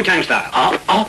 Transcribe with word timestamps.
Wu 0.00 0.04
Tang 0.04 0.22
style. 0.22 0.50
Oh, 0.54 0.80
oh. 0.88 1.06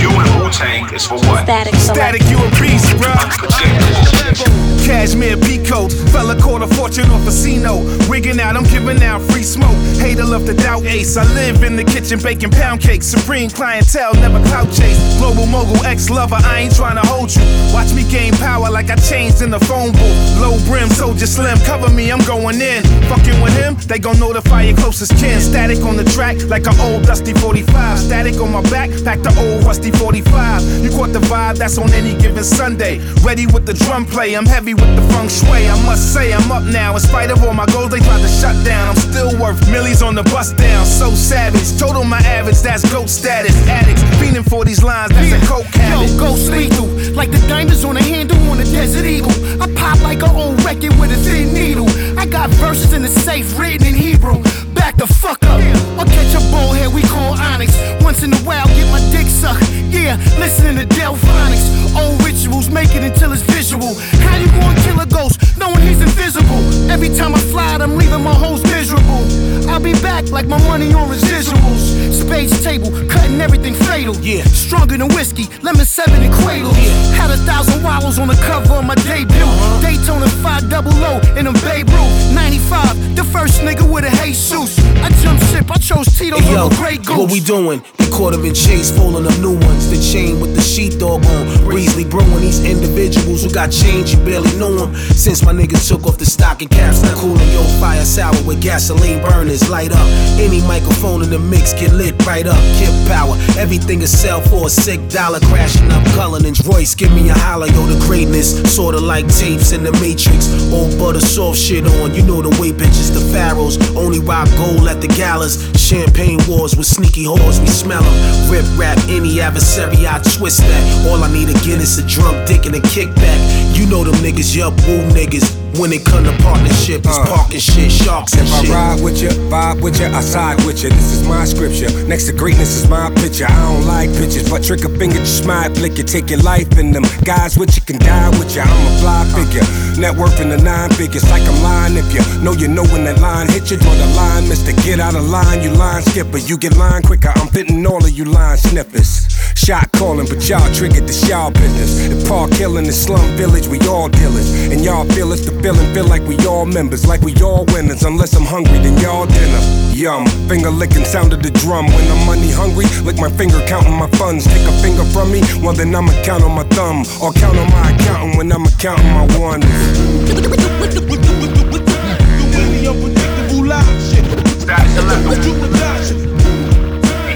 You 0.00 0.10
and 0.10 0.42
Wu 0.42 0.50
Tang 0.50 0.92
is 0.92 1.06
for 1.06 1.14
what? 1.14 1.46
Statik 1.46 1.74
Statik, 1.74 2.28
you 2.28 2.38
a 2.38 2.50
beast, 2.60 2.90
bruh. 2.96 4.73
Cashmere 4.84 5.36
peacoat, 5.38 5.92
fella 6.12 6.38
caught 6.38 6.60
a 6.60 6.66
fortune 6.74 7.08
off 7.10 7.24
casino. 7.24 7.80
Wigging 8.06 8.38
out, 8.38 8.54
I'm 8.54 8.64
giving 8.64 9.02
out 9.02 9.22
free 9.22 9.42
smoke. 9.42 9.76
Hater 9.96 10.24
love 10.24 10.46
the 10.46 10.52
doubt 10.52 10.84
ace. 10.84 11.16
I 11.16 11.24
live 11.32 11.62
in 11.62 11.74
the 11.74 11.84
kitchen 11.84 12.20
baking 12.20 12.50
pound 12.50 12.82
cakes. 12.82 13.06
Supreme 13.06 13.48
clientele, 13.48 14.12
never 14.14 14.40
clout 14.48 14.70
chase. 14.72 14.98
Global 15.18 15.46
mogul, 15.46 15.82
ex 15.86 16.10
lover, 16.10 16.36
I 16.36 16.60
ain't 16.60 16.76
trying 16.76 16.96
to 17.00 17.06
hold 17.08 17.34
you. 17.34 17.42
Watch 17.72 17.94
me 17.94 18.04
gain 18.10 18.34
power 18.34 18.70
like 18.70 18.90
I 18.90 18.96
changed 18.96 19.40
in 19.40 19.50
the 19.50 19.60
phone 19.60 19.92
booth. 19.92 20.40
Low 20.40 20.58
brim, 20.66 20.90
soldier 20.90 21.26
slim, 21.26 21.56
cover 21.64 21.88
me, 21.88 22.12
I'm 22.12 22.22
going 22.26 22.60
in. 22.60 22.84
Fucking 23.08 23.40
with 23.40 23.56
him, 23.56 23.76
they 23.88 23.98
gon' 23.98 24.18
notify 24.20 24.62
your 24.64 24.76
closest 24.76 25.16
kin. 25.16 25.40
Statik 25.40 25.82
on 25.86 25.96
the 25.96 26.04
track 26.04 26.36
like 26.48 26.66
an 26.66 26.78
old 26.80 27.04
dusty 27.04 27.32
45. 27.32 27.98
Statik 27.98 28.38
on 28.42 28.52
my 28.52 28.62
back, 28.68 28.90
pack 29.02 29.22
the 29.22 29.32
old 29.40 29.64
rusty 29.64 29.90
45. 29.90 30.84
You 30.84 30.90
caught 30.90 31.14
the 31.14 31.20
vibe, 31.20 31.56
that's 31.56 31.78
on 31.78 31.90
any 31.94 32.14
given 32.20 32.44
Sunday. 32.44 32.98
Ready 33.24 33.46
with 33.46 33.64
the 33.64 33.72
drum 33.72 34.04
play, 34.04 34.34
I'm 34.34 34.44
heavy 34.44 34.73
with 34.74 34.96
the 34.96 35.02
feng 35.12 35.28
shui. 35.28 35.68
I 35.68 35.76
must 35.86 36.12
say, 36.12 36.32
I'm 36.32 36.50
up 36.50 36.64
now. 36.64 36.94
In 36.94 37.00
spite 37.00 37.30
of 37.30 37.42
all 37.44 37.54
my 37.54 37.66
goals, 37.66 37.90
they 37.90 38.00
tried 38.00 38.22
to 38.22 38.28
shut 38.28 38.56
down. 38.64 38.88
I'm 38.90 38.96
still 38.96 39.38
worth 39.38 39.60
millions 39.70 40.02
on 40.02 40.14
the 40.14 40.22
bus 40.24 40.52
down. 40.52 40.84
So 40.86 41.10
savage, 41.10 41.78
total 41.78 42.04
my 42.04 42.18
average, 42.18 42.60
that's 42.60 42.84
goat 42.90 43.08
status. 43.08 43.56
Addicts, 43.68 44.02
fiending 44.18 44.48
for 44.48 44.64
these 44.64 44.82
lines, 44.82 45.12
that's 45.12 45.32
a 45.32 45.46
coke 45.46 45.66
habit. 45.66 46.10
Yo, 46.10 46.18
ghost 46.18 46.50
lethal, 46.50 46.86
like 47.14 47.30
the 47.30 47.42
diamonds 47.48 47.84
on 47.84 47.96
a 47.96 48.02
handle 48.02 48.38
on 48.50 48.60
a 48.60 48.64
desert 48.64 49.04
eagle. 49.04 49.32
I 49.62 49.72
pop 49.74 50.00
like 50.02 50.22
an 50.22 50.30
old 50.30 50.62
record 50.64 50.98
with 50.98 51.12
a 51.12 51.16
thin 51.16 51.54
needle. 51.54 51.88
I 52.18 52.26
got 52.26 52.50
verses 52.50 52.92
in 52.92 53.02
the 53.02 53.08
safe 53.08 53.58
written 53.58 53.86
in 53.86 53.94
Hebrew. 53.94 54.42
Back 54.84 54.96
the 54.96 55.06
fuck 55.06 55.42
up. 55.44 55.58
I'll 55.96 56.04
catch 56.04 56.34
a 56.34 56.40
bullhead 56.52 56.92
we 56.92 57.00
call 57.04 57.32
Onyx. 57.40 57.72
Once 58.04 58.22
in 58.22 58.34
a 58.34 58.36
while, 58.44 58.66
get 58.76 58.86
my 58.92 59.00
dick 59.10 59.28
sucked. 59.28 59.66
Yeah, 59.88 60.20
listening 60.38 60.76
to 60.76 60.84
Delfonics. 60.94 61.96
Old 61.96 62.22
rituals, 62.22 62.68
make 62.68 62.94
it 62.94 63.02
until 63.02 63.32
it's 63.32 63.40
visual. 63.40 63.94
How 64.20 64.36
you 64.36 64.46
gonna 64.48 64.78
kill 64.82 65.00
a 65.00 65.06
ghost 65.06 65.56
knowing 65.56 65.80
he's 65.80 66.02
invisible? 66.02 66.60
Every 66.90 67.08
time 67.08 67.34
I 67.34 67.38
fly, 67.38 67.78
I'm 67.80 67.96
leaving 67.96 68.22
my 68.22 68.34
hoes 68.34 68.62
miserable. 68.64 69.24
I'll 69.70 69.80
be 69.80 69.94
back 70.02 70.30
like 70.30 70.48
my 70.48 70.58
money 70.68 70.92
on 70.92 71.08
residuals. 71.08 72.12
Space 72.12 72.62
table, 72.62 72.90
cutting 73.08 73.40
everything 73.40 73.72
fatal. 73.72 74.14
Yeah. 74.16 74.44
Stronger 74.44 74.98
than 74.98 75.08
whiskey, 75.14 75.46
lemon 75.62 75.84
seven 75.86 76.22
and 76.22 76.32
cradle. 76.34 76.72
Had 77.14 77.30
a 77.30 77.36
thousand 77.38 77.82
wallows 77.82 78.18
on 78.18 78.28
the 78.28 78.34
cover 78.46 78.74
of 78.74 78.84
my 78.84 78.94
debut. 78.96 79.48
Daytona 79.80 80.28
5 80.28 80.68
double 80.70 80.92
O 81.04 81.20
in 81.36 81.46
a 81.46 81.52
Babe 81.64 81.88
Ruth. 81.88 82.34
95, 82.34 83.16
the 83.16 83.24
first 83.24 83.60
nigga 83.62 83.82
with 83.90 84.04
a 84.04 84.10
Jesus. 84.24 84.78
I 85.04 85.08
jump 85.22 85.40
ship, 85.50 85.70
I 85.70 85.78
chose 85.78 86.06
Tito's 86.18 86.40
Hey, 86.40 86.52
yo, 86.52 86.64
over 86.66 86.74
Grey 86.76 86.96
Goose. 86.96 87.16
what 87.16 87.30
we 87.30 87.40
doing? 87.40 87.82
We 87.98 88.06
caught 88.10 88.34
him 88.34 88.44
in 88.44 88.54
chase, 88.54 88.90
folding 88.96 89.26
up 89.26 89.38
new 89.38 89.54
ones. 89.58 89.90
The 89.90 90.00
chain 90.00 90.40
with 90.40 90.54
the 90.54 90.62
sheepdog 90.62 91.24
on. 91.26 91.64
Breezely 91.64 92.04
brewing 92.04 92.40
these 92.40 92.64
individuals 92.64 93.44
who 93.44 93.50
got 93.50 93.70
change, 93.70 94.14
you 94.14 94.18
barely 94.24 94.54
know 94.58 94.72
them. 94.74 94.94
Since 94.94 95.44
my 95.44 95.52
niggas 95.52 95.88
took 95.88 96.06
off 96.06 96.18
the 96.18 96.26
stocking 96.26 96.68
caps, 96.68 97.02
now 97.02 97.14
cooling 97.14 97.48
your 97.52 97.64
fire 97.80 98.04
sour 98.04 98.34
with 98.44 98.60
gasoline 98.62 99.20
burners. 99.22 99.68
Light 99.70 99.92
up 99.92 100.06
any 100.38 100.60
microphone 100.62 101.22
in 101.22 101.30
the 101.30 101.38
mix, 101.38 101.72
get 101.74 101.92
lit 101.92 102.14
right 102.26 102.46
up. 102.46 102.58
Kip 102.78 102.92
power, 103.08 103.36
everything 103.58 104.00
is 104.02 104.10
sell 104.16 104.40
for 104.40 104.66
a 104.66 104.70
sick 104.70 105.00
dollar. 105.10 105.40
Crashing 105.40 105.90
up 105.90 106.04
Cullinan's 106.14 106.64
Royce, 106.66 106.94
give 106.94 107.12
me 107.12 107.28
a 107.30 107.34
holler, 107.34 107.66
yo, 107.66 107.86
the 107.86 107.98
greatness. 108.06 108.60
Sorta 108.74 108.98
like 108.98 109.26
tapes 109.28 109.72
in 109.72 109.82
the 109.84 109.92
Matrix. 109.92 110.48
Old 110.72 110.98
butter 110.98 111.20
soft 111.20 111.58
shit 111.58 111.86
on, 111.86 112.14
you 112.14 112.22
know 112.22 112.42
the 112.42 112.50
way 112.60 112.72
bitches, 112.72 113.12
the 113.12 113.20
pharaohs. 113.32 113.76
Only 113.96 114.20
rock 114.20 114.48
gold 114.56 114.88
at 114.88 115.00
the 115.00 115.08
galas. 115.08 115.58
Champagne 115.76 116.40
wars 116.48 116.76
with 116.76 116.86
sneaky 116.86 117.24
whores, 117.24 117.60
we 117.60 117.66
smell 117.66 118.02
them. 118.02 118.50
Rip 118.50 118.66
rap 118.78 118.98
any 119.08 119.40
adversary, 119.40 120.06
I 120.06 120.18
twist 120.36 120.60
that. 120.60 121.08
All 121.08 121.22
I 121.22 121.32
need 121.32 121.48
again 121.48 121.80
is 121.80 121.98
a 121.98 122.06
drunk 122.06 122.46
dick 122.46 122.66
and 122.66 122.74
a 122.74 122.80
kickback. 122.80 123.63
You 123.74 123.86
know 123.86 124.04
them 124.04 124.14
niggas, 124.22 124.54
yup, 124.54 124.72
woo 124.86 125.02
niggas. 125.10 125.60
When 125.80 125.92
it 125.92 126.04
come 126.04 126.22
to 126.22 126.32
partnership, 126.44 127.02
it's 127.04 127.18
Uh. 127.18 127.26
parking 127.26 127.58
shit, 127.58 127.90
sharks 127.90 128.34
and 128.34 128.46
If 128.46 128.70
I 128.70 128.72
ride 128.72 129.02
with 129.02 129.20
you, 129.20 129.30
vibe 129.50 129.80
with 129.80 129.98
you, 129.98 130.06
I 130.06 130.20
side 130.20 130.62
with 130.64 130.84
you. 130.84 130.90
This 130.90 131.10
is 131.12 131.26
my 131.26 131.44
scripture. 131.44 131.90
Next 132.06 132.26
to 132.26 132.32
greatness 132.32 132.76
is 132.76 132.88
my 132.88 133.10
picture. 133.10 133.46
I 133.46 133.58
don't 133.66 133.84
like 133.84 134.08
pictures, 134.14 134.48
but 134.48 134.62
trick 134.62 134.84
a 134.84 134.88
finger, 134.88 135.18
just 135.18 135.42
smile, 135.42 135.68
flick 135.74 135.98
you. 135.98 136.04
Take 136.04 136.30
your 136.30 136.38
life 136.42 136.78
in 136.78 136.92
them. 136.92 137.02
Guys 137.24 137.58
with 137.58 137.74
you 137.74 137.82
can 137.82 137.98
die 137.98 138.30
with 138.38 138.54
you. 138.54 138.62
I'm 138.62 138.86
a 138.86 138.92
fly 139.00 139.24
figure. 139.34 139.66
Net 139.98 140.14
worth 140.16 140.40
in 140.40 140.50
the 140.50 140.58
nine 140.58 140.90
figures, 140.90 141.28
like 141.28 141.42
I'm 141.42 141.60
lying. 141.64 141.96
If 141.96 142.14
you 142.14 142.22
know 142.44 142.52
you 142.52 142.68
know 142.68 142.84
when 142.94 143.02
that 143.06 143.18
line 143.20 143.48
hit 143.48 143.68
you, 143.72 143.76
draw 143.76 143.94
the 143.94 144.06
line, 144.14 144.48
mister. 144.48 144.72
Get 144.86 145.00
out 145.00 145.16
of 145.16 145.28
line, 145.28 145.60
you 145.62 145.70
line 145.70 146.02
skipper. 146.02 146.38
You 146.38 146.56
get 146.56 146.76
line 146.76 147.02
quicker. 147.02 147.32
I'm 147.34 147.48
fitting 147.48 147.84
all 147.84 148.04
of 148.04 148.10
you 148.10 148.24
line 148.26 148.58
snippers. 148.58 149.26
Shot 149.54 149.90
calling, 149.92 150.26
but 150.26 150.46
y'all 150.48 150.66
triggered 150.74 151.06
the 151.06 151.14
y'all 151.28 151.50
business. 151.50 152.10
If 152.10 152.28
Park 152.28 152.50
killing 152.52 152.84
the 152.84 152.92
slum 152.92 153.24
village, 153.36 153.66
we 153.68 153.78
all 153.88 154.08
dealers. 154.08 154.50
And 154.68 154.84
y'all 154.84 155.06
feel 155.14 155.32
it's 155.32 155.46
the 155.46 155.52
feeling, 155.62 155.94
feel 155.94 156.06
like 156.06 156.22
we 156.22 156.36
all 156.44 156.66
members, 156.66 157.06
like 157.06 157.22
we 157.22 157.34
all 157.40 157.64
winners. 157.72 158.02
Unless 158.02 158.34
I'm 158.34 158.44
hungry, 158.44 158.78
then 158.78 158.98
y'all 158.98 159.26
dinner. 159.26 159.62
Yum, 159.94 160.26
finger 160.50 160.70
licking 160.70 161.04
sound 161.04 161.32
of 161.32 161.42
the 161.42 161.50
drum. 161.50 161.86
When 161.86 162.04
I'm 162.10 162.26
money 162.26 162.50
hungry, 162.50 162.84
lick 163.06 163.16
my 163.16 163.30
finger 163.30 163.62
counting 163.66 163.94
my 163.94 164.10
funds. 164.18 164.44
Take 164.44 164.66
a 164.66 164.72
finger 164.82 165.04
from 165.14 165.30
me, 165.30 165.40
well 165.62 165.72
then 165.72 165.94
I'ma 165.94 166.12
count 166.24 166.42
on 166.42 166.52
my 166.52 166.64
thumb. 166.74 167.06
Or 167.22 167.32
count 167.32 167.56
on 167.56 167.70
my 167.70 167.94
accountant 167.94 168.36
when 168.36 168.52
I'ma 168.52 168.68
counting 168.78 169.08
my 169.14 169.24
ones. 169.38 169.64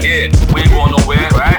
Yeah, 0.03 0.27
we 0.53 0.61
ain't 0.61 0.71
going 0.71 0.91
nowhere, 0.91 1.29
right? 1.31 1.58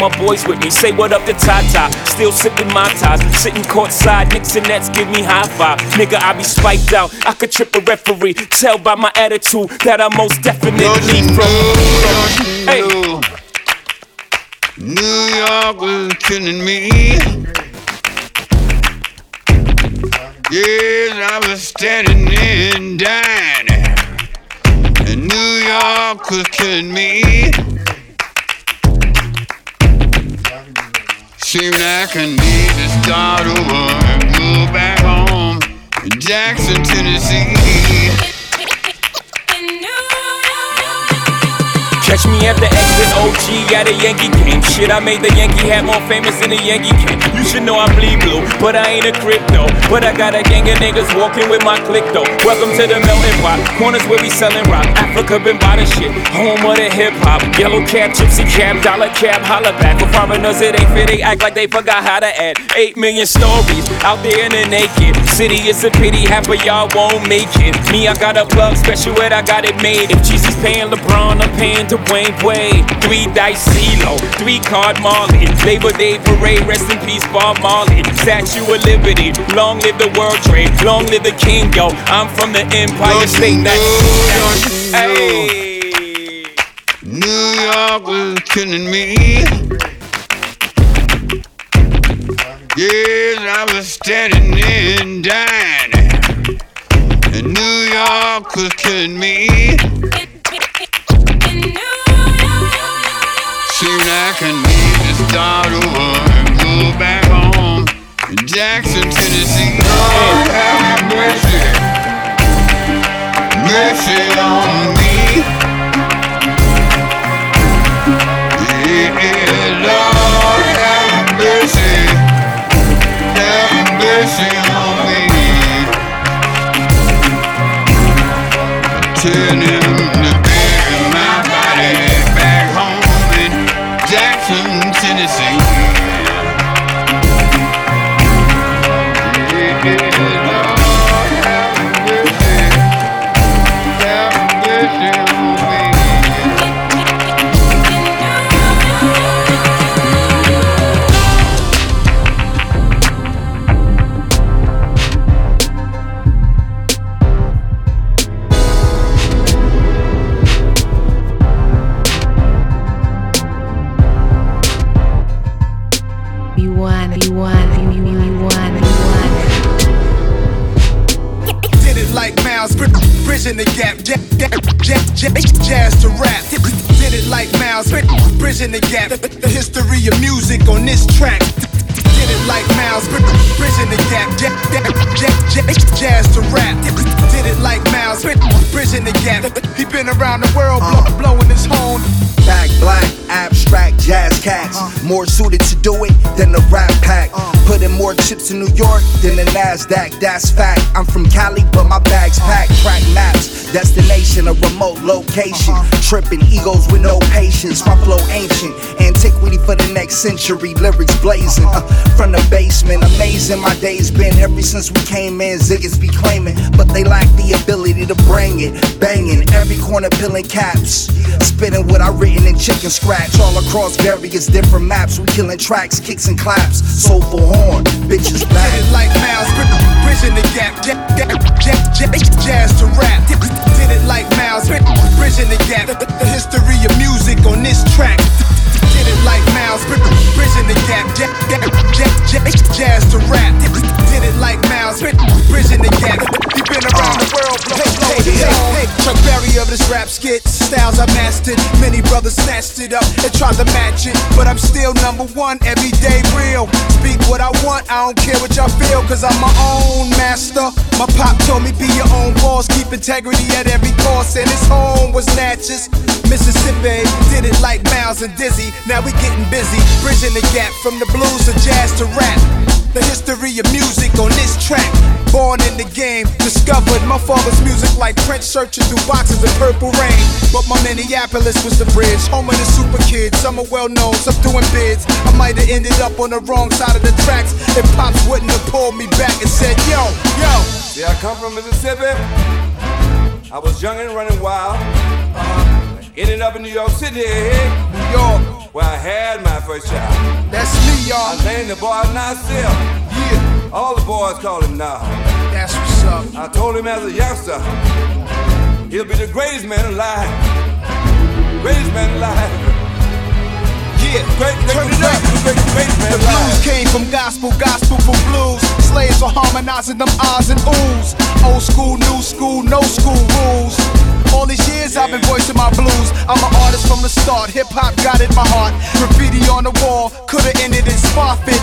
my 0.00 0.08
boys 0.18 0.46
with 0.46 0.58
me. 0.60 0.70
Say 0.70 0.92
what 0.92 1.12
up 1.12 1.24
to 1.26 1.34
Tata, 1.34 1.94
still 2.06 2.32
sipping 2.32 2.72
my 2.72 2.88
ties. 2.94 3.20
Sitting 3.36 3.62
courtside, 3.64 4.32
Knicks 4.32 4.56
and 4.56 4.66
Nets 4.66 4.88
give 4.88 5.08
me 5.08 5.22
high 5.22 5.46
five. 5.46 5.78
Nigga, 5.98 6.18
I 6.20 6.32
be 6.32 6.42
spiked 6.42 6.92
out. 6.94 7.14
I 7.26 7.34
could 7.34 7.52
trip 7.52 7.74
a 7.76 7.80
referee. 7.80 8.34
Tell 8.34 8.78
by 8.78 8.94
my 8.94 9.12
attitude 9.14 9.68
that 9.84 10.00
I 10.00 10.08
most 10.16 10.42
definitely 10.42 11.22
from. 11.36 11.52
Hey. 12.66 12.82
New 14.78 15.20
York 15.36 15.80
was 15.80 16.14
killing 16.20 16.64
me. 16.64 16.88
Yes, 20.50 21.12
I 21.30 21.38
was 21.46 21.62
standing 21.62 22.24
there 22.24 22.76
and 22.76 22.98
dining. 22.98 23.84
And 25.06 25.28
New 25.28 25.50
York 25.68 26.30
was 26.30 26.46
killing 26.48 26.92
me. 26.92 27.69
Seemed 31.50 31.74
like 31.80 32.14
I 32.14 32.26
need 32.26 32.38
to 32.38 32.88
start 33.02 33.40
over 33.40 33.82
and 34.06 34.24
move 34.38 34.72
back 34.72 35.00
home 35.00 35.58
in 36.04 36.20
Jackson, 36.20 36.80
Tennessee. 36.84 38.29
Catch 42.20 42.28
me 42.28 42.46
at 42.46 42.56
the 42.60 42.68
exit 42.68 43.08
OG 43.16 43.72
at 43.72 43.88
a 43.88 43.96
Yankee 43.96 44.28
game. 44.44 44.60
Shit, 44.60 44.92
I 44.92 45.00
made 45.00 45.24
the 45.24 45.32
Yankee 45.32 45.64
hat 45.64 45.88
more 45.88 46.00
famous 46.04 46.36
than 46.36 46.52
the 46.52 46.60
Yankee 46.60 46.92
king. 46.92 47.16
You 47.32 47.44
should 47.48 47.64
know 47.64 47.80
I 47.80 47.88
bleed 47.96 48.20
blue, 48.20 48.44
but 48.60 48.76
I 48.76 49.00
ain't 49.00 49.08
a 49.08 49.14
crypto. 49.24 49.64
But 49.88 50.04
I 50.04 50.12
got 50.12 50.36
a 50.36 50.44
gang 50.44 50.68
of 50.68 50.76
niggas 50.84 51.08
walking 51.16 51.48
with 51.48 51.64
my 51.64 51.80
click 51.88 52.04
though. 52.12 52.28
Welcome 52.44 52.76
to 52.76 52.84
the 52.84 53.00
melting 53.00 53.38
pot. 53.40 53.56
Corners 53.80 54.04
where 54.04 54.20
we 54.20 54.28
selling 54.28 54.68
rock. 54.68 54.84
Africa 55.00 55.40
been 55.40 55.56
by 55.56 55.80
the 55.80 55.86
shit. 55.96 56.12
Home 56.36 56.60
of 56.60 56.76
the 56.76 56.92
hip 56.92 57.16
hop. 57.24 57.40
Yellow 57.56 57.80
cap, 57.88 58.12
gypsy 58.12 58.44
cap, 58.44 58.76
dollar 58.84 59.08
cap, 59.16 59.40
holla 59.40 59.72
back. 59.80 59.96
For 59.96 60.08
foreigners, 60.12 60.60
it 60.60 60.76
ain't 60.76 60.92
fit. 60.92 61.08
They 61.08 61.24
act 61.24 61.40
like 61.40 61.56
they 61.56 61.72
forgot 61.72 62.04
how 62.04 62.20
to 62.20 62.28
add. 62.28 62.60
Eight 62.76 63.00
million 63.00 63.24
stories 63.24 63.88
out 64.04 64.20
there 64.20 64.44
in 64.44 64.52
the 64.52 64.68
naked 64.68 65.16
city. 65.40 65.64
It's 65.64 65.84
a 65.88 65.90
pity 65.90 66.28
half 66.28 66.52
of 66.52 66.60
y'all 66.68 66.92
won't 66.92 67.24
make 67.24 67.48
it. 67.64 67.72
Me, 67.88 68.08
I 68.08 68.14
got 68.20 68.36
a 68.36 68.44
plug 68.44 68.76
special, 68.76 69.16
and 69.24 69.32
I 69.32 69.40
got 69.40 69.64
it 69.64 69.80
made. 69.80 70.12
If 70.12 70.20
Jesus 70.28 70.52
paying 70.60 70.92
LeBron, 70.92 71.40
I'm 71.40 71.52
paying 71.56 71.88
the 71.88 71.96
Wayne 72.10 72.34
Way, 72.44 72.82
three 73.02 73.26
dice 73.34 73.62
CeeLo, 73.68 74.18
three 74.38 74.58
card 74.60 75.00
Marley, 75.00 75.46
Labor 75.64 75.92
Day 75.92 76.18
parade, 76.18 76.66
rest 76.66 76.90
in 76.90 76.98
peace 77.06 77.24
Bob 77.28 77.60
Marley, 77.62 78.02
Statue 78.14 78.62
of 78.62 78.82
Liberty, 78.84 79.32
long 79.54 79.78
live 79.80 79.98
the 79.98 80.12
World 80.18 80.38
Trade, 80.42 80.70
long 80.82 81.06
live 81.06 81.22
the 81.22 81.32
King, 81.38 81.72
yo. 81.72 81.88
I'm 82.06 82.28
from 82.34 82.52
the 82.52 82.66
Empire 82.74 83.12
Don't 83.12 83.28
State. 83.28 83.56
know, 83.58 84.00
don't 84.36 84.94
hey. 84.94 86.44
New 87.02 87.44
York 87.62 88.06
was 88.06 88.38
killing 88.46 88.90
me. 88.90 89.14
Yes, 92.76 93.38
I 93.40 93.66
was 93.74 93.86
standing 93.86 94.50
there 94.52 95.02
and 95.02 95.24
dying. 95.24 95.92
And 97.32 97.54
New 97.54 97.76
York 97.92 98.56
was 98.56 98.72
killing 98.74 99.18
me. 99.18 99.48
Like 103.90 104.40
I 104.40 104.52
need 104.54 104.98
to 105.02 105.14
start 105.26 105.66
over 105.66 106.10
and 106.38 106.48
go 106.62 106.96
back 106.96 107.24
home. 107.26 107.86
Jackson, 108.46 109.02
Tennessee. 109.02 109.82
Lord 109.82 110.46
have 110.46 111.02
mercy. 111.10 111.58
Mercy 113.66 114.38
on 114.38 114.94
me. 114.94 115.09
Like 188.24 188.38
Miles, 188.38 188.60
bri- 188.70 188.82
bridging 188.84 189.04
the 189.04 189.12
gap. 189.24 189.44
He 189.76 189.84
been 189.84 190.08
around 190.08 190.40
the 190.40 190.52
world, 190.56 190.80
blow, 190.80 191.02
uh. 191.04 191.18
blowing 191.18 191.48
his 191.48 191.66
horn. 191.66 192.02
Back 192.46 192.70
black, 192.80 193.04
abstract 193.28 193.89
cats. 194.40 194.78
More 195.04 195.26
suited 195.26 195.60
to 195.60 195.76
do 195.76 195.94
it 196.04 196.12
than 196.36 196.52
the 196.52 196.64
rap 196.70 196.90
pack. 197.02 197.30
Putting 197.66 197.92
more 197.92 198.14
chips 198.14 198.50
in 198.50 198.58
New 198.58 198.72
York 198.74 199.02
than 199.22 199.36
the 199.36 199.44
NASDAQ, 199.54 200.18
that's 200.18 200.50
fact. 200.50 200.80
I'm 200.94 201.04
from 201.04 201.28
Cali, 201.30 201.62
but 201.72 201.84
my 201.84 202.00
bag's 202.00 202.38
packed. 202.40 202.74
Track 202.82 203.02
maps, 203.14 203.72
destination, 203.72 204.48
a 204.48 204.54
remote 204.54 205.00
location. 205.02 205.74
Tripping 206.02 206.42
egos 206.50 206.90
with 206.90 207.02
no 207.02 207.20
patience. 207.30 207.86
My 207.86 207.96
flow 208.02 208.18
ancient, 208.30 208.74
antiquity 209.00 209.58
for 209.58 209.76
the 209.76 209.88
next 209.92 210.16
century. 210.16 210.74
Lyrics 210.74 211.16
blazing 211.20 211.66
uh, 211.68 211.82
from 212.16 212.32
the 212.32 212.44
basement. 212.50 213.04
Amazing, 213.16 213.60
my 213.60 213.74
days 213.76 214.10
been 214.10 214.34
ever 214.38 214.62
since 214.62 214.90
we 214.90 215.00
came 215.06 215.40
in. 215.40 215.58
Ziggas 215.58 216.00
be 216.00 216.08
claiming, 216.08 216.56
but 216.76 216.88
they 216.88 217.04
lack 217.04 217.28
the 217.36 217.54
ability 217.62 218.06
to 218.06 218.14
bring 218.26 218.60
it. 218.60 218.72
Banging 218.98 219.48
every 219.54 219.78
corner, 219.78 220.10
peeling 220.10 220.44
caps. 220.44 221.06
Spitting 221.44 221.86
what 221.86 222.00
I 222.00 222.10
written 222.10 222.46
in 222.46 222.58
chicken 222.58 222.90
scratch 222.90 223.38
all 223.38 223.56
across 223.58 223.96
various 224.30 224.46
different 224.46 224.86
maps. 224.86 225.18
We 225.18 225.26
killing 225.26 225.58
tracks, 225.58 225.98
kicks 225.98 226.28
and 226.28 226.38
claps. 226.38 226.78
Soulful 226.86 227.40
horn, 227.50 227.82
bitches 228.06 228.46
Did 228.46 228.48
back. 228.50 228.70
it 228.78 228.86
like 228.92 229.10
Miles, 229.18 229.50
bri- 229.58 229.66
bridging 230.06 230.34
the 230.38 230.46
gap, 230.54 230.78
jazz, 230.84 230.94
jazz, 231.58 231.98
jazz, 231.98 232.28
jazz 232.46 232.70
to 232.78 232.86
rap. 232.94 233.26
Did 233.26 233.40
did 233.42 233.90
it 233.90 234.06
like 234.06 234.30
Miles, 234.38 234.68
bri- 234.68 234.78
bridging 235.18 235.50
the 235.50 235.58
gap. 235.66 235.98
The 235.98 236.26
history 236.30 236.78
of 236.86 236.94
music 236.98 237.42
on 237.46 237.62
this 237.64 237.82
track. 237.96 238.20
It 239.10 239.18
like 239.26 239.42
Miles, 239.50 239.82
bridging 240.38 240.70
the 240.70 240.78
gap, 240.86 241.02
jazz, 241.18 241.34
jazz, 241.50 242.14
jazz, 242.30 242.62
jazz 242.78 243.02
to 243.10 243.18
rap. 243.26 243.50
Did 244.06 244.22
it 244.22 244.36
like 244.38 244.62
Miles, 244.70 245.02
bridging 245.50 245.82
the 245.82 245.90
gap. 245.98 246.22
He 246.54 246.62
been 246.62 246.84
around 246.94 247.18
the 247.18 247.26
world, 247.34 247.58
blow, 247.66 247.90
his 248.22 248.38
horn. 248.38 248.78
Hey, 248.78 248.86
Chuck 249.02 249.18
Berry 249.26 249.58
of 249.58 249.66
this 249.66 249.82
rap 249.90 250.06
skit, 250.06 250.46
styles 250.46 251.02
I 251.02 251.06
mastered. 251.18 251.58
Many 251.82 252.02
brothers 252.06 252.38
snatched 252.38 252.78
it 252.78 252.94
up 252.94 253.02
and 253.18 253.34
tried 253.34 253.58
to 253.58 253.66
match 253.74 254.06
it, 254.06 254.14
but 254.38 254.46
I'm 254.46 254.58
still 254.58 254.94
number 255.02 255.26
one, 255.34 255.58
everyday 255.66 256.22
real. 256.38 256.70
Speak 257.02 257.18
what 257.26 257.40
I 257.42 257.50
want, 257.66 257.90
I 257.90 258.06
don't 258.06 258.18
care 258.18 258.38
what 258.38 258.54
y'all 258.54 258.70
feel, 258.78 259.02
cause 259.10 259.24
I'm 259.26 259.34
my 259.42 259.50
own 259.58 260.10
master. 260.14 260.70
My 261.02 261.10
pop 261.18 261.34
told 261.50 261.66
me 261.66 261.74
be 261.74 261.90
your 261.98 262.06
own 262.14 262.34
boss, 262.38 262.70
keep 262.70 262.92
integrity 262.94 263.42
at 263.58 263.66
every 263.66 263.92
cost, 264.06 264.38
and 264.38 264.46
his 264.46 264.62
home 264.70 265.10
was 265.10 265.26
Natchez. 265.34 265.90
Mississippi 266.30 267.02
did 267.34 267.42
it 267.42 267.58
like 267.60 267.82
Miles 267.90 268.22
and 268.22 268.30
Dizzy. 268.36 268.70
Now 268.86 268.99
we 269.04 269.12
getting 269.22 269.44
busy, 269.50 269.78
bridging 270.02 270.34
the 270.34 270.44
gap 270.52 270.72
from 270.82 270.98
the 270.98 271.06
blues 271.14 271.46
to 271.46 271.54
jazz 271.62 271.94
to 271.98 272.04
rap. 272.18 272.40
The 272.90 273.00
history 273.06 273.54
of 273.62 273.70
music 273.70 274.10
on 274.18 274.34
this 274.34 274.58
track. 274.58 274.90
Born 275.30 275.62
in 275.70 275.78
the 275.78 275.86
game, 275.94 276.26
discovered 276.42 276.98
my 277.06 277.18
father's 277.22 277.60
music 277.62 277.94
like 277.96 278.16
Prince 278.26 278.46
searching 278.46 278.82
through 278.90 279.06
boxes 279.06 279.38
of 279.46 279.52
purple 279.62 279.94
rain. 279.94 280.18
But 280.50 280.66
my 280.66 280.74
Minneapolis 280.82 281.54
was 281.62 281.78
the 281.78 281.86
bridge, 281.94 282.18
home 282.34 282.50
of 282.50 282.58
the 282.58 282.66
super 282.66 282.98
kids. 283.06 283.38
Some 283.38 283.62
are 283.62 283.68
well 283.70 283.88
known, 283.88 284.14
some 284.18 284.34
doing 284.42 284.66
bids. 284.74 285.06
I 285.22 285.30
might 285.38 285.54
have 285.54 285.70
ended 285.70 285.94
up 286.02 286.18
on 286.18 286.30
the 286.34 286.40
wrong 286.50 286.70
side 286.74 286.96
of 286.96 287.02
the 287.02 287.14
tracks 287.22 287.54
if 287.78 287.86
Pops 287.94 288.18
wouldn't 288.26 288.50
have 288.50 288.66
pulled 288.74 288.96
me 288.96 289.06
back 289.14 289.38
and 289.38 289.48
said, 289.48 289.78
Yo, 289.86 290.02
yo. 290.42 290.52
See, 290.66 291.04
I 291.06 291.14
come 291.22 291.38
from 291.38 291.54
Mississippi. 291.54 292.10
I 293.54 293.58
was 293.62 293.80
young 293.80 293.98
and 293.98 294.10
running 294.14 294.40
wild. 294.42 294.76
Uh-huh. 294.76 295.80
Ended 296.16 296.40
up 296.42 296.56
in 296.56 296.62
New 296.62 296.74
York 296.74 296.90
City, 296.90 297.22
New 297.22 298.10
York, 298.10 298.59
where 298.72 298.84
I 298.84 298.96
had 298.96 299.42
my 299.42 299.60
first 299.60 299.88
child. 299.88 300.14
that's 300.52 300.72
me, 300.86 301.08
y'all. 301.10 301.34
I 301.34 301.44
named 301.44 301.70
the 301.70 301.76
boy 301.76 302.02
Nasir. 302.14 302.62
Yeah, 302.62 303.70
All 303.72 303.94
the 303.96 304.02
boys 304.06 304.38
call 304.38 304.62
him 304.62 304.76
Nah. 304.78 305.00
that's 305.52 305.74
what's 305.74 306.04
up. 306.04 306.24
I 306.36 306.48
told 306.48 306.76
him 306.76 306.86
as 306.86 307.02
a 307.04 307.10
youngster, 307.12 307.58
he'll 308.90 309.04
be 309.04 309.14
the 309.14 309.28
greatest 309.32 309.66
man 309.66 309.84
alive. 309.92 310.30
Greatest 311.62 311.92
man 311.92 312.16
alive. 312.16 312.50
Yeah, 314.00 314.22
Great, 314.38 314.56
great, 314.66 314.74
turn 314.74 314.88
it 314.90 315.02
up. 315.06 315.22
great, 315.44 315.60
great, 315.70 315.90
The 316.10 316.18
blues 316.18 316.58
came 316.64 316.86
from 316.88 317.08
gospel, 317.10 317.50
gospel 317.60 317.98
from 318.02 318.18
blues. 318.32 318.58
Slaves 318.90 319.20
were 319.22 319.28
harmonizing 319.30 319.98
them 319.98 320.08
ahs 320.18 320.50
and 320.50 320.58
oohs. 320.66 321.14
Old 321.46 321.62
school, 321.62 321.96
new 321.98 322.22
school, 322.22 322.62
no 322.64 322.80
school 322.82 323.14
rules. 323.38 323.76
All 324.34 324.46
these 324.46 324.62
years 324.68 324.96
I've 324.96 325.10
been 325.10 325.22
voicing 325.22 325.56
my 325.56 325.70
blues. 325.70 326.08
I'm 326.28 326.38
an 326.38 326.54
artist 326.64 326.86
from 326.86 327.02
the 327.02 327.08
start. 327.08 327.50
Hip 327.50 327.66
hop 327.70 327.96
got 328.02 328.20
in 328.20 328.32
my 328.34 328.46
heart. 328.46 328.74
Graffiti 328.98 329.42
on 329.50 329.64
the 329.64 329.74
wall, 329.82 330.10
could've 330.26 330.54
ended 330.62 330.86
in 330.86 330.98
Spofford. 330.98 331.60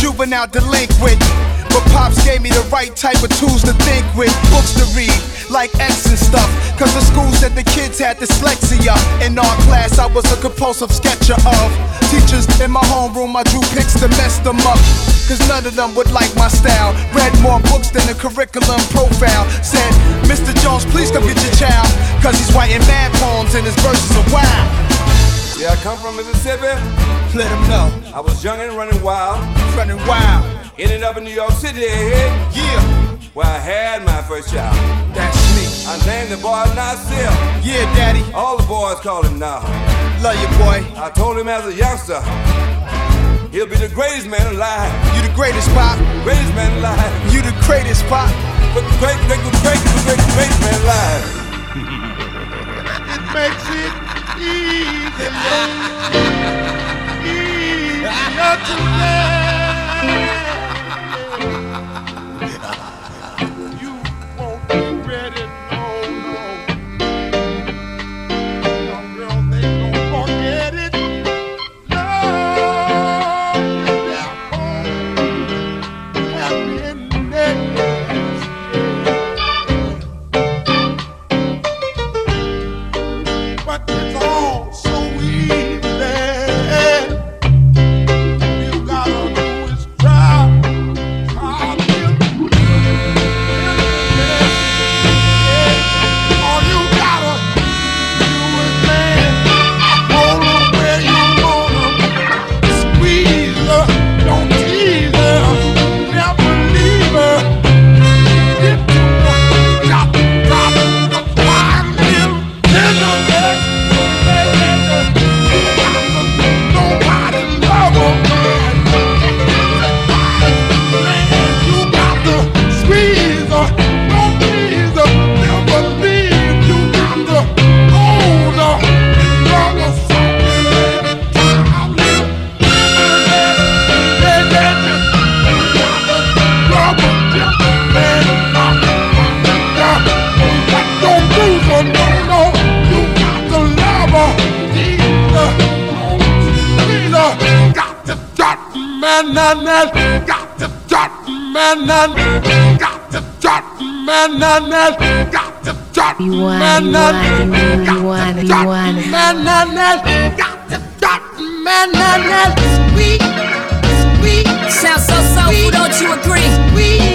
Juvenile 0.00 0.46
delinquent. 0.46 1.20
But 1.70 1.84
Pops 1.94 2.18
gave 2.24 2.42
me 2.42 2.50
the 2.50 2.66
right 2.72 2.94
type 2.96 3.22
of 3.22 3.30
tools 3.38 3.62
to 3.62 3.72
think 3.86 4.04
with. 4.16 4.34
Books 4.50 4.74
to 4.74 4.84
read, 4.96 5.14
like 5.50 5.70
X 5.78 6.06
and 6.06 6.18
stuff. 6.18 6.50
Cause 6.78 6.92
the 6.94 7.02
school 7.02 7.30
said 7.38 7.54
the 7.54 7.62
kids 7.62 7.98
had 7.98 8.16
dyslexia. 8.16 8.96
In 9.24 9.38
our 9.38 9.56
class, 9.68 9.98
I 9.98 10.06
was 10.06 10.24
a 10.32 10.40
compulsive 10.40 10.90
sketcher 10.90 11.38
of. 11.46 11.99
Teachers 12.10 12.50
in 12.60 12.70
my 12.74 12.82
homeroom, 12.90 13.38
I 13.38 13.46
drew 13.46 13.62
pics 13.70 13.94
to 14.02 14.08
mess 14.18 14.42
them 14.42 14.58
up. 14.66 14.82
Cause 15.30 15.38
none 15.46 15.64
of 15.64 15.76
them 15.76 15.94
would 15.94 16.10
like 16.10 16.34
my 16.34 16.48
style. 16.48 16.90
Read 17.14 17.30
more 17.38 17.62
books 17.70 17.90
than 17.94 18.02
the 18.10 18.18
curriculum 18.18 18.82
profile. 18.90 19.46
Said, 19.62 19.86
Mr. 20.26 20.50
Jones, 20.58 20.84
please 20.90 21.10
come 21.14 21.22
get 21.22 21.38
your 21.38 21.54
child. 21.54 21.86
Cause 22.18 22.34
he's 22.34 22.50
writing 22.52 22.82
mad 22.90 23.14
poems 23.22 23.54
and 23.54 23.64
his 23.64 23.78
verses 23.78 24.10
are 24.18 24.26
wild. 24.34 24.66
Yeah, 25.54 25.70
I 25.70 25.76
come 25.86 25.98
from 25.98 26.16
Mississippi. 26.16 26.74
Let 27.38 27.46
him 27.46 27.62
know. 27.70 27.86
I 28.10 28.18
was 28.18 28.42
young 28.42 28.58
and 28.58 28.72
running 28.72 29.00
wild. 29.02 29.38
Running 29.76 30.02
wild. 30.08 30.42
Ended 30.80 31.04
up 31.04 31.16
in 31.16 31.22
New 31.22 31.30
York 31.30 31.52
City. 31.52 31.86
Yeah. 32.58 32.82
Where 33.34 33.46
I 33.46 33.58
had 33.58 34.04
my 34.04 34.20
first 34.22 34.50
child. 34.52 34.74
That's 35.14 35.38
me. 35.54 35.62
I 35.86 35.94
named 36.06 36.32
the 36.32 36.42
boy 36.42 36.64
Nasir. 36.74 37.30
Yeah, 37.62 37.86
daddy. 37.94 38.24
All 38.32 38.56
the 38.56 38.66
boys 38.66 38.98
call 38.98 39.22
him 39.22 39.38
Nah. 39.38 39.99
Love 40.22 40.36
you, 40.36 40.48
boy. 40.58 40.84
I 41.00 41.08
told 41.14 41.38
him 41.38 41.48
as 41.48 41.64
a 41.64 41.72
youngster, 41.72 42.20
he'll 43.50 43.66
be 43.66 43.76
the 43.76 43.88
greatest 43.94 44.28
man 44.28 44.54
alive. 44.54 44.92
You 45.16 45.22
the 45.26 45.34
greatest 45.34 45.66
pop. 45.70 45.96
Greatest 46.24 46.52
man 46.54 46.76
alive. 46.76 47.32
You 47.32 47.40
the 47.40 47.56
greatest 47.64 48.04
pop. 48.04 48.28
But 48.74 48.84
the 48.84 48.92
great, 49.00 49.16
great, 49.24 49.40
great, 49.64 49.80
great, 50.04 50.20
great 50.36 50.52
man 50.60 50.76
alive. 50.84 51.24
it 53.08 53.24
makes 53.32 53.64
it 53.72 53.92
easy, 54.44 55.24
easier. 59.16 59.19
judgment, 149.54 150.26
got 150.26 150.58
the 150.58 150.68
judgment, 150.86 151.86
got 151.88 153.10
the 153.10 153.20
judgment, 153.40 154.40
got 154.40 154.62
the 154.70 154.82
judgment, 154.84 155.32
got 155.32 155.64
the 155.64 155.74
judgment, 155.92 156.60
got 160.38 160.68
the 160.68 160.78
judgment, 161.02 161.80
sweet, 162.94 163.22
sweet. 164.20 164.46
Sounds 164.70 165.06
so 165.06 165.18
sweet, 165.34 165.72
don't 165.72 166.00
you 166.00 166.12
agree? 166.12 166.48
Sweet. 166.70 167.09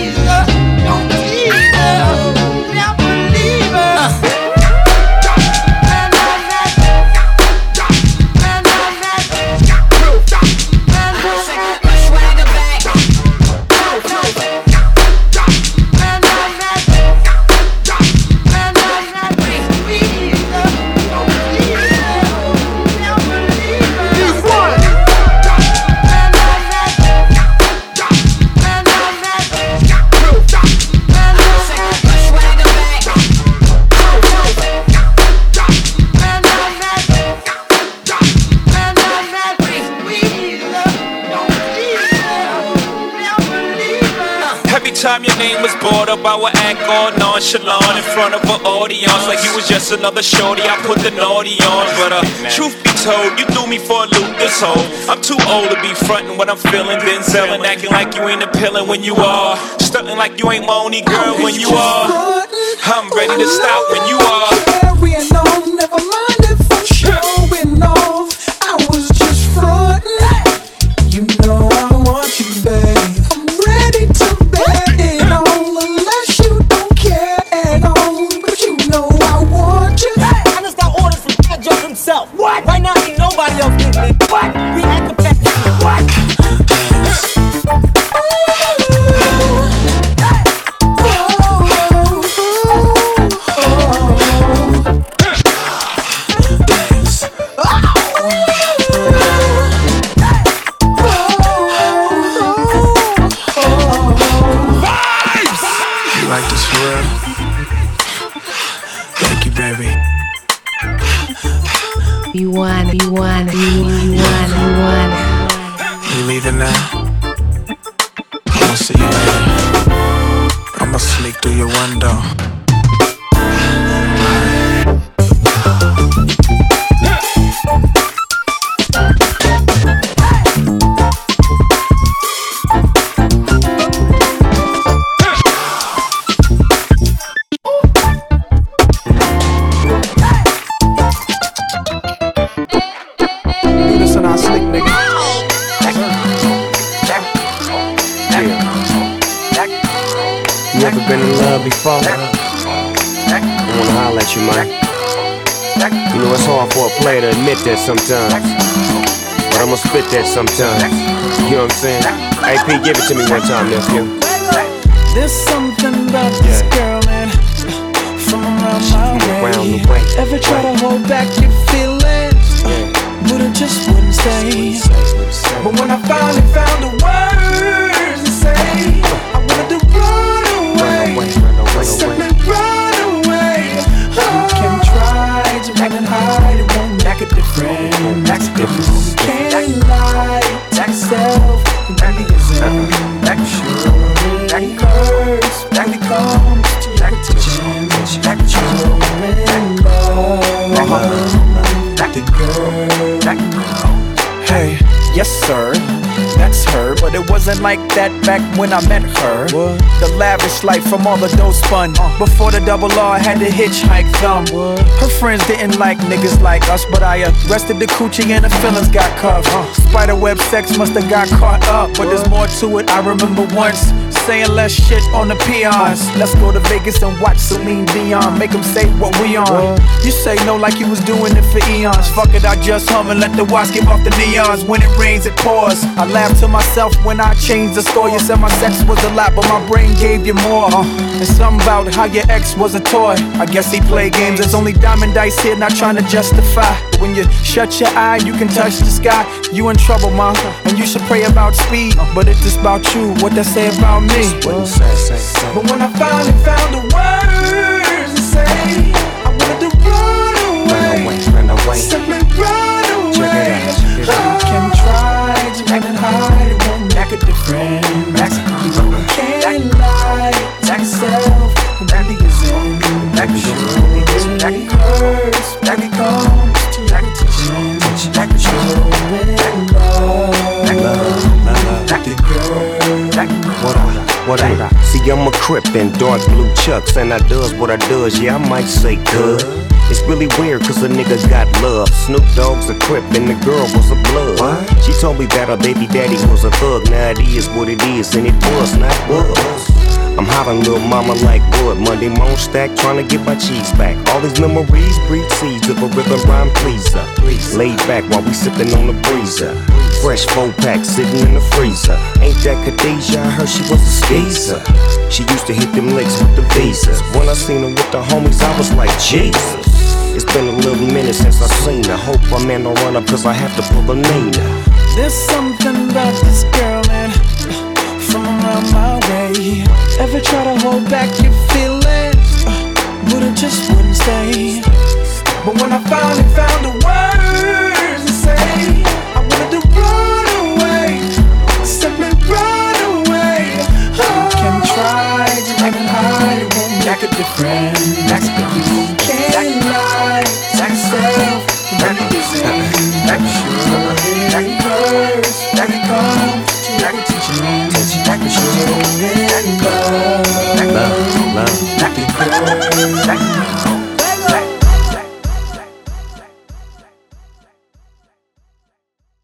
I 46.26 46.36
would 46.36 46.58
act 46.58 46.82
all 46.90 47.14
nonchalant 47.22 47.98
in 48.02 48.06
front 48.18 48.34
of 48.34 48.42
an 48.50 48.66
audience 48.66 49.28
like 49.30 49.46
you 49.46 49.54
was 49.54 49.68
just 49.70 49.92
another 49.92 50.24
shorty. 50.24 50.64
I 50.66 50.76
put 50.82 50.98
the 51.00 51.12
naughty 51.12 51.54
on, 51.62 51.86
but 52.02 52.12
uh, 52.18 52.26
truth 52.50 52.74
be 52.82 52.90
told, 53.06 53.38
you 53.38 53.46
threw 53.54 53.68
me 53.70 53.78
for 53.78 54.04
a 54.04 54.08
loop 54.10 54.34
this 54.42 54.58
whole. 54.58 54.82
I'm 55.06 55.22
too 55.22 55.38
old 55.46 55.70
to 55.70 55.78
be 55.86 55.94
frontin' 55.94 56.38
what 56.38 56.50
I'm 56.50 56.58
feeling, 56.58 56.98
then 56.98 57.22
selling, 57.22 57.64
acting 57.64 57.92
like 57.92 58.16
you 58.16 58.28
ain't 58.28 58.42
appealing 58.42 58.88
when 58.88 59.04
you 59.04 59.16
are, 59.16 59.56
stuntin' 59.78 60.18
like 60.18 60.42
you 60.42 60.50
ain't 60.50 60.66
my 60.66 60.74
only 60.74 61.02
girl 61.02 61.38
when 61.46 61.54
you 61.54 61.70
are. 61.70 62.10
I'm 62.90 63.10
ready 63.14 63.44
to 63.44 63.48
stop 63.48 63.92
when 63.92 64.08
you 64.10 64.18
are. 64.18 64.75
that 157.66 157.82
sometimes. 157.82 158.46
But 159.50 159.58
I'ma 159.66 159.76
spit 159.76 160.06
that 160.14 160.30
sometimes. 160.30 160.86
You 161.50 161.58
know 161.58 161.66
what 161.66 161.74
I'm 161.74 161.82
saying? 161.82 162.06
AP, 162.46 162.70
give 162.86 162.94
it 162.94 163.06
to 163.10 163.18
me 163.18 163.26
one 163.26 163.42
time, 163.42 163.74
nephew. 163.74 164.06
There's 165.18 165.34
something 165.34 166.10
about 166.10 166.30
this 166.46 166.62
girl 166.78 167.02
and 167.10 167.34
from 168.22 168.46
around 168.46 169.18
my 169.42 169.82
way. 169.90 170.06
Ever 170.22 170.38
try 170.38 170.62
to 170.62 170.78
hold 170.78 171.10
back 171.10 171.26
your 171.42 171.50
feelings? 171.74 172.62
But 173.26 173.42
it 173.42 173.54
just 173.58 173.90
wouldn't 173.90 174.14
stay. 174.14 174.78
But 175.66 175.74
when 175.82 175.90
I 175.90 175.98
finally 176.06 176.46
found 176.54 176.86
the 176.86 176.94
words 177.02 178.22
to 178.22 178.32
say, 178.46 179.02
I 179.34 179.42
wanted 179.42 179.82
to 179.82 179.98
run. 179.98 180.25
Make 187.62 187.94
a 187.94 188.14
difference. 188.16 188.26
Make 188.26 188.44
a 188.44 188.56
difference. 188.56 189.10
You 189.10 189.16
can't 189.16 189.88
lie 189.88 190.42
to 190.72 190.76
yourself, 190.76 191.65
it 207.26 207.32
wasn't 207.32 207.62
like 207.62 207.80
that 207.96 208.12
back 208.26 208.42
when 208.58 208.72
I 208.72 208.86
met 208.88 209.04
her. 209.04 209.48
The 209.48 210.14
lavish 210.16 210.64
life 210.64 210.84
from 210.88 211.08
all 211.08 211.18
the 211.18 211.28
dough 211.36 211.52
spun. 211.52 211.94
Before 212.18 212.52
the 212.52 212.60
double 212.60 212.92
R 212.92 213.18
had 213.18 213.40
to 213.40 213.46
hitchhike 213.46 214.10
thumb. 214.22 214.46
Her 215.00 215.10
friends 215.20 215.46
didn't 215.48 215.78
like 215.80 215.98
niggas 216.00 216.42
like 216.42 216.68
us, 216.70 216.86
but 216.86 217.02
I 217.02 217.24
arrested 217.24 217.80
the 217.80 217.88
coochie 217.88 218.30
and 218.30 218.46
the 218.46 218.50
feelings 218.62 218.90
got 218.90 219.10
cuffed. 219.18 219.50
Spiderweb 219.90 220.40
sex 220.40 220.78
must 220.78 220.94
have 220.94 221.10
got 221.10 221.28
caught 221.30 221.66
up, 221.68 221.96
but 221.98 222.06
there's 222.06 222.28
more 222.30 222.48
to 222.48 222.78
it. 222.80 222.90
I 222.90 223.00
remember 223.00 223.48
once 223.56 223.92
saying 224.26 224.50
less 224.50 224.72
shit 224.72 225.04
on 225.14 225.28
the 225.28 225.36
peons. 225.46 226.02
Let's 226.18 226.34
go 226.36 226.52
to 226.52 226.60
Vegas 226.62 227.02
and 227.04 227.20
watch 227.22 227.38
Celine 227.38 227.86
Dion, 227.86 228.40
make 228.40 228.50
them 228.52 228.64
say 228.64 228.86
what 228.98 229.14
we 229.22 229.38
on. 229.38 229.78
You 230.04 230.10
say 230.10 230.36
no 230.46 230.56
like 230.56 230.80
you 230.80 230.90
was 230.90 231.00
doing 231.02 231.38
it 231.38 231.46
for 231.54 231.62
eons. 231.70 232.10
Fuck 232.10 232.34
it, 232.34 232.44
I 232.44 232.60
just 232.62 232.90
hum 232.90 233.12
and 233.12 233.20
let 233.20 233.36
the 233.38 233.46
watch 233.46 233.72
give 233.72 233.88
off 233.88 234.04
the 234.04 234.10
neons. 234.12 234.68
When 234.68 234.82
it 234.82 234.90
rains, 234.98 235.28
it 235.28 235.36
pours. 235.38 235.84
I 235.96 236.06
laugh 236.06 236.40
to 236.40 236.48
myself 236.48 236.94
when 237.06 237.20
I 237.20 237.36
change 237.36 237.76
the 237.76 237.84
score. 237.84 238.10
You 238.10 238.20
said 238.20 238.40
my 238.40 238.50
sex 238.58 238.84
was 238.86 239.02
a 239.04 239.14
lot, 239.14 239.36
but 239.36 239.46
my 239.48 239.62
brain 239.68 239.94
gave 239.96 240.26
you 240.26 240.34
more. 240.34 240.74
And 240.74 241.28
something 241.28 241.62
about 241.62 241.94
how 241.94 242.06
your 242.06 242.26
ex 242.30 242.58
was 242.58 242.74
a 242.74 242.80
toy. 242.80 243.16
I 243.38 243.46
guess 243.46 243.72
he 243.72 243.80
played 243.82 244.14
games. 244.14 244.40
There's 244.40 244.56
only 244.56 244.74
diamond 244.74 245.14
dice 245.14 245.38
here, 245.40 245.56
not 245.56 245.76
trying 245.76 245.98
to 245.98 246.04
justify. 246.10 246.74
But 246.92 247.00
when 247.00 247.16
you 247.16 247.30
shut 247.44 247.80
your 247.80 247.90
eye, 247.90 248.18
you 248.26 248.34
can 248.34 248.48
touch 248.48 248.80
the 248.80 248.90
sky. 248.90 249.22
You 249.52 249.70
in 249.70 249.78
trouble, 249.78 250.10
mom, 250.10 250.36
and 250.66 250.80
you 250.80 250.86
should 250.88 251.04
pray 251.04 251.24
about 251.24 251.54
speed. 251.56 251.96
But 252.16 252.28
it's 252.28 252.42
just 252.42 252.60
about 252.60 252.84
you. 252.96 253.14
What 253.22 253.34
they 253.34 253.44
say 253.44 253.68
about 253.78 254.02
me? 254.02 254.15
But 254.16 255.70
when 255.70 255.82
I 255.82 255.92
finally 255.92 256.32
found 256.48 256.72
the 256.74 256.80
words 256.96 258.16
to 258.16 258.22
say, 258.22 258.48
I 258.48 259.30
wanted 259.30 259.60
to 259.60 259.78
run 259.84 260.36
away, 260.56 261.20
Run 261.36 261.50
away. 261.50 261.76
simply 261.76 262.20
run 262.40 262.86
away. 262.96 263.12
Check 263.12 264.00
it 264.00 264.08
out, 264.08 264.08
check 264.08 264.08
it 264.08 264.10
out. 264.10 264.40
You 264.40 264.48
can 264.48 264.72
try 264.72 265.36
to 265.58 265.64
run 265.68 265.84
and 265.84 265.98
hide, 265.98 266.52
it 266.52 266.64
won't 266.64 266.96
make 266.96 267.12
a 267.12 267.26
difference. 267.26 268.65
Crip 285.46 285.76
in 285.76 285.92
dark 286.00 286.26
blue 286.26 286.52
chucks 286.56 286.98
and 286.98 287.14
I 287.14 287.20
does 287.30 287.54
what 287.54 287.70
I 287.70 287.78
does, 287.78 288.20
yeah 288.20 288.36
I 288.36 288.50
might 288.50 288.66
say 288.66 288.96
good. 289.14 289.46
It's 289.94 290.02
really 290.10 290.26
weird 290.42 290.64
cause 290.64 290.82
a 290.82 290.90
nigga 290.90 291.22
got 291.30 291.46
love. 291.62 291.88
Snoop 291.90 292.26
Dogg's 292.34 292.68
a 292.72 292.80
crip 292.80 293.04
and 293.14 293.30
the 293.30 293.38
girl 293.46 293.62
was 293.78 293.92
a 293.92 294.00
blood. 294.10 294.66
She 294.82 294.92
told 295.00 295.20
me 295.20 295.28
that 295.38 295.50
her 295.50 295.58
baby 295.58 295.86
daddy 295.86 296.18
was 296.34 296.46
a 296.46 296.52
thug. 296.58 296.90
Now 296.90 297.12
it 297.12 297.20
is 297.20 297.48
what 297.50 297.70
it 297.70 297.80
is 297.84 298.16
and 298.16 298.26
it 298.26 298.34
was 298.58 298.76
not 298.76 298.98
was. 299.08 299.70
I'm 300.18 300.26
hollering 300.26 300.62
little 300.62 300.80
mama 300.80 301.14
like 301.22 301.46
wood. 301.62 301.78
Monday 301.78 302.10
moan 302.10 302.38
stack 302.38 302.76
trying 302.76 302.98
to 302.98 303.06
get 303.06 303.24
my 303.24 303.36
cheese 303.36 303.70
back. 303.78 303.94
All 304.10 304.22
these 304.22 304.40
memories 304.42 304.98
breed 305.06 305.30
seeds 305.38 305.70
of 305.70 305.78
a 305.78 305.88
rhythm 305.94 306.22
rhyme 306.26 306.50
pleaser. 306.66 307.06
Laid 307.56 307.78
back 307.86 308.04
while 308.10 308.26
we 308.26 308.34
sipping 308.34 308.74
on 308.74 308.88
the 308.88 308.98
breezer. 309.06 309.54
Fresh 310.02 310.26
four 310.28 310.52
pack 310.64 310.86
sitting 310.86 311.28
in 311.28 311.34
the 311.34 311.42
freezer. 311.54 311.98
Ain't 312.22 312.38
that 312.44 312.58
Khadijah? 312.64 313.20
I 313.20 313.30
heard 313.32 313.50
she 313.50 313.62
was 313.72 313.82
a 313.82 313.94
skeezer. 314.02 314.62
She 315.10 315.24
used 315.24 315.48
to 315.48 315.54
hit 315.54 315.72
them 315.74 315.90
licks 315.96 316.22
with 316.22 316.36
the 316.36 316.46
visas. 316.54 317.02
When 317.16 317.28
I 317.30 317.34
seen 317.34 317.62
her 317.62 317.70
with 317.70 317.92
the 317.92 318.02
homies, 318.02 318.42
I 318.44 318.58
was 318.58 318.72
like, 318.74 318.94
Jesus. 319.00 319.66
It's 320.16 320.26
been 320.26 320.48
a 320.48 320.52
little 320.52 320.88
minute 320.88 321.16
since 321.16 321.42
I 321.42 321.48
seen 321.66 321.84
her. 321.86 321.98
Hope 321.98 322.22
my 322.30 322.44
man 322.46 322.64
don't 322.64 322.80
run 322.86 322.96
up 322.96 323.08
cause 323.08 323.26
I 323.26 323.34
have 323.34 323.56
to 323.58 323.64
pull 323.74 323.90
a 323.92 323.96
Nina. 323.96 324.46
There's 324.96 325.14
something 325.14 325.90
about 325.90 326.16
this 326.24 326.44
girl, 326.56 326.82
man, 326.88 327.12
from 328.00 328.24
around 328.24 328.72
my 328.72 328.96
way. 329.10 329.66
Ever 330.00 330.22
try 330.22 330.44
to 330.46 330.56
hold 330.64 330.86
back 330.90 331.10
your 331.20 331.34
feelings, 331.52 332.46
uh, 332.48 332.74
but 333.10 333.24
it 333.24 333.36
just 333.36 333.70
wouldn't 333.72 333.96
stay. 333.96 334.62
But 335.44 335.60
when 335.60 335.74
I 335.74 335.80
finally 335.84 336.24
found 336.34 336.62
the 336.64 336.74
words 336.86 337.25